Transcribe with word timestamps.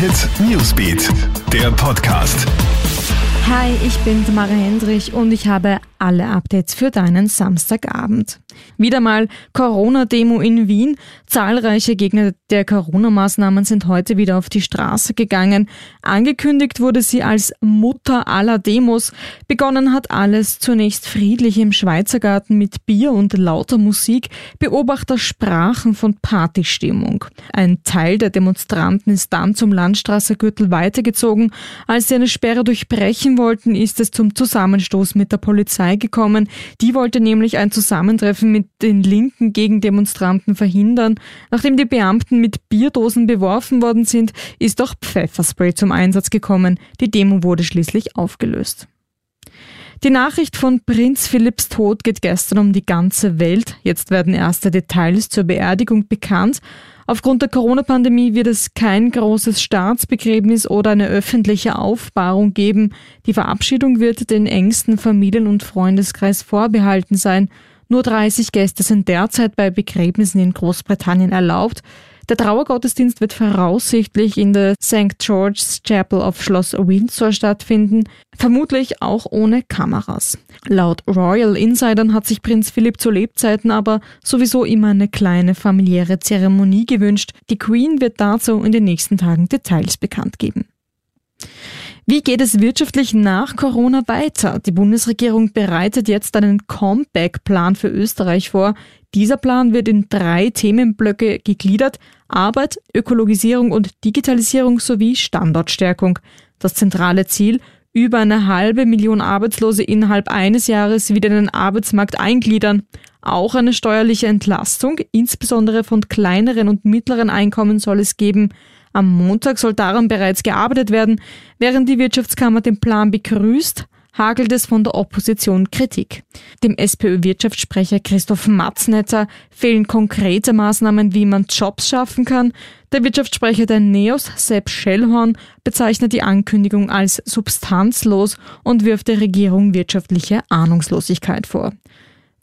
Hit 0.00 0.30
Newsbeat, 0.40 1.10
der 1.52 1.70
Podcast. 1.72 2.46
Hi, 3.46 3.76
ich 3.86 3.98
bin 3.98 4.24
Tamara 4.24 4.46
Hendrich 4.46 5.12
und 5.12 5.30
ich 5.30 5.46
habe 5.46 5.78
alle 6.00 6.26
Updates 6.28 6.74
für 6.74 6.90
deinen 6.90 7.26
Samstagabend. 7.26 8.40
Wieder 8.78 9.00
mal 9.00 9.28
Corona-Demo 9.52 10.40
in 10.40 10.66
Wien. 10.66 10.96
Zahlreiche 11.26 11.94
Gegner 11.94 12.32
der 12.48 12.64
Corona-Maßnahmen 12.64 13.64
sind 13.64 13.86
heute 13.86 14.16
wieder 14.16 14.38
auf 14.38 14.48
die 14.48 14.62
Straße 14.62 15.14
gegangen. 15.14 15.68
Angekündigt 16.02 16.80
wurde 16.80 17.02
sie 17.02 17.22
als 17.22 17.52
Mutter 17.60 18.26
aller 18.28 18.58
Demos. 18.58 19.12
Begonnen 19.46 19.92
hat 19.92 20.10
alles 20.10 20.58
zunächst 20.58 21.06
friedlich 21.06 21.58
im 21.58 21.72
Schweizergarten 21.72 22.56
mit 22.56 22.86
Bier 22.86 23.12
und 23.12 23.36
lauter 23.36 23.78
Musik. 23.78 24.30
Beobachter 24.58 25.18
sprachen 25.18 25.94
von 25.94 26.14
Partystimmung. 26.14 27.26
Ein 27.52 27.82
Teil 27.84 28.18
der 28.18 28.30
Demonstranten 28.30 29.12
ist 29.12 29.32
dann 29.32 29.54
zum 29.54 29.72
Landstraßergürtel 29.72 30.70
weitergezogen. 30.70 31.52
Als 31.86 32.08
sie 32.08 32.14
eine 32.14 32.28
Sperre 32.28 32.64
durchbrechen 32.64 33.36
wollten, 33.36 33.74
ist 33.74 34.00
es 34.00 34.10
zum 34.10 34.34
Zusammenstoß 34.34 35.14
mit 35.14 35.32
der 35.32 35.38
Polizei 35.38 35.89
Polizei 35.90 35.96
gekommen. 35.96 36.48
Die 36.80 36.94
wollte 36.94 37.20
nämlich 37.20 37.58
ein 37.58 37.70
Zusammentreffen 37.70 38.52
mit 38.52 38.68
den 38.82 39.02
linken 39.02 39.52
Gegendemonstranten 39.52 40.54
verhindern. 40.54 41.16
Nachdem 41.50 41.76
die 41.76 41.84
Beamten 41.84 42.40
mit 42.40 42.68
Bierdosen 42.68 43.26
beworfen 43.26 43.82
worden 43.82 44.04
sind, 44.04 44.32
ist 44.58 44.80
auch 44.82 44.94
Pfefferspray 45.00 45.74
zum 45.74 45.92
Einsatz 45.92 46.30
gekommen. 46.30 46.78
Die 47.00 47.10
Demo 47.10 47.42
wurde 47.42 47.64
schließlich 47.64 48.16
aufgelöst. 48.16 48.88
Die 50.02 50.08
Nachricht 50.08 50.56
von 50.56 50.80
Prinz 50.80 51.26
Philipps 51.26 51.68
Tod 51.68 52.04
geht 52.04 52.22
gestern 52.22 52.56
um 52.56 52.72
die 52.72 52.86
ganze 52.86 53.38
Welt. 53.38 53.76
Jetzt 53.82 54.10
werden 54.10 54.32
erste 54.32 54.70
Details 54.70 55.28
zur 55.28 55.44
Beerdigung 55.44 56.08
bekannt. 56.08 56.60
Aufgrund 57.06 57.42
der 57.42 57.50
Corona-Pandemie 57.50 58.32
wird 58.32 58.46
es 58.46 58.72
kein 58.72 59.10
großes 59.10 59.60
Staatsbegräbnis 59.60 60.66
oder 60.66 60.92
eine 60.92 61.08
öffentliche 61.08 61.76
Aufbahrung 61.76 62.54
geben. 62.54 62.94
Die 63.26 63.34
Verabschiedung 63.34 64.00
wird 64.00 64.30
den 64.30 64.46
engsten 64.46 64.96
Familien- 64.96 65.46
und 65.46 65.62
Freundeskreis 65.62 66.40
vorbehalten 66.40 67.16
sein. 67.16 67.50
Nur 67.90 68.02
30 68.02 68.52
Gäste 68.52 68.82
sind 68.82 69.06
derzeit 69.06 69.54
bei 69.54 69.68
Begräbnissen 69.68 70.40
in 70.40 70.54
Großbritannien 70.54 71.32
erlaubt. 71.32 71.82
Der 72.30 72.36
Trauergottesdienst 72.36 73.20
wird 73.20 73.32
voraussichtlich 73.32 74.38
in 74.38 74.52
der 74.52 74.76
St. 74.80 75.18
George's 75.18 75.82
Chapel 75.82 76.22
auf 76.22 76.40
Schloss 76.40 76.74
Windsor 76.74 77.32
stattfinden, 77.32 78.04
vermutlich 78.38 79.02
auch 79.02 79.26
ohne 79.28 79.64
Kameras. 79.64 80.38
Laut 80.68 81.02
Royal 81.08 81.56
Insidern 81.56 82.14
hat 82.14 82.28
sich 82.28 82.40
Prinz 82.40 82.70
Philipp 82.70 83.00
zu 83.00 83.10
Lebzeiten 83.10 83.72
aber 83.72 84.00
sowieso 84.22 84.64
immer 84.64 84.90
eine 84.90 85.08
kleine 85.08 85.56
familiäre 85.56 86.20
Zeremonie 86.20 86.86
gewünscht. 86.86 87.32
Die 87.50 87.58
Queen 87.58 88.00
wird 88.00 88.20
dazu 88.20 88.62
in 88.62 88.70
den 88.70 88.84
nächsten 88.84 89.18
Tagen 89.18 89.48
Details 89.48 89.96
bekannt 89.96 90.38
geben. 90.38 90.66
Wie 92.06 92.22
geht 92.22 92.40
es 92.40 92.60
wirtschaftlich 92.60 93.14
nach 93.14 93.56
Corona 93.56 94.02
weiter? 94.06 94.58
Die 94.58 94.72
Bundesregierung 94.72 95.52
bereitet 95.52 96.08
jetzt 96.08 96.36
einen 96.36 96.66
Comeback-Plan 96.66 97.76
für 97.76 97.88
Österreich 97.88 98.50
vor. 98.50 98.74
Dieser 99.14 99.36
Plan 99.36 99.72
wird 99.72 99.88
in 99.88 100.06
drei 100.08 100.50
Themenblöcke 100.50 101.38
gegliedert. 101.38 101.98
Arbeit, 102.28 102.78
Ökologisierung 102.94 103.70
und 103.70 103.90
Digitalisierung 104.04 104.80
sowie 104.80 105.16
Standortstärkung. 105.16 106.18
Das 106.58 106.74
zentrale 106.74 107.26
Ziel, 107.26 107.60
über 107.92 108.18
eine 108.18 108.46
halbe 108.46 108.86
Million 108.86 109.20
Arbeitslose 109.20 109.82
innerhalb 109.82 110.28
eines 110.28 110.68
Jahres 110.68 111.12
wieder 111.12 111.28
in 111.28 111.34
den 111.34 111.48
Arbeitsmarkt 111.48 112.20
eingliedern. 112.20 112.82
Auch 113.20 113.54
eine 113.54 113.72
steuerliche 113.72 114.28
Entlastung, 114.28 114.98
insbesondere 115.12 115.84
von 115.84 116.08
kleineren 116.08 116.68
und 116.68 116.84
mittleren 116.84 117.30
Einkommen 117.30 117.78
soll 117.78 118.00
es 118.00 118.16
geben. 118.16 118.50
Am 118.92 119.08
Montag 119.08 119.58
soll 119.58 119.74
daran 119.74 120.08
bereits 120.08 120.42
gearbeitet 120.42 120.90
werden. 120.90 121.20
Während 121.58 121.88
die 121.88 121.98
Wirtschaftskammer 121.98 122.60
den 122.60 122.80
Plan 122.80 123.10
begrüßt, 123.10 123.86
hagelt 124.16 124.52
es 124.52 124.66
von 124.66 124.84
der 124.84 124.94
Opposition 124.94 125.70
Kritik. 125.70 126.24
Dem 126.62 126.76
SPÖ-Wirtschaftssprecher 126.76 128.00
Christoph 128.00 128.48
Matznetter 128.48 129.28
fehlen 129.50 129.86
konkrete 129.86 130.52
Maßnahmen, 130.52 131.14
wie 131.14 131.26
man 131.26 131.46
Jobs 131.48 131.88
schaffen 131.88 132.24
kann. 132.24 132.52
Der 132.92 133.04
Wirtschaftssprecher 133.04 133.66
der 133.66 133.80
NEOS, 133.80 134.30
Sepp 134.36 134.68
Schellhorn, 134.68 135.38
bezeichnet 135.62 136.12
die 136.12 136.22
Ankündigung 136.22 136.90
als 136.90 137.22
substanzlos 137.24 138.36
und 138.64 138.84
wirft 138.84 139.08
der 139.08 139.20
Regierung 139.20 139.74
wirtschaftliche 139.74 140.40
Ahnungslosigkeit 140.48 141.46
vor. 141.46 141.72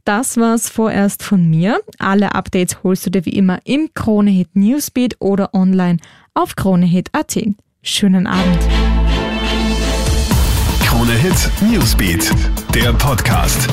Das 0.08 0.38
war's 0.38 0.70
vorerst 0.70 1.22
von 1.22 1.50
mir. 1.50 1.82
Alle 2.00 2.34
Updates 2.34 2.82
holst 2.82 3.06
du 3.06 3.10
dir 3.10 3.26
wie 3.26 3.36
immer 3.36 3.60
im 3.66 3.90
Kronehit 3.94 4.56
Newsbeat 4.56 5.18
oder 5.20 5.54
online 5.54 5.98
auf 6.38 6.56
kronehit.at. 6.56 7.38
Schönen 7.82 8.28
Abend. 8.28 8.60
Kronehit 10.86 11.50
Newsbeat, 11.62 12.32
der 12.74 12.94
Podcast. 12.94 13.68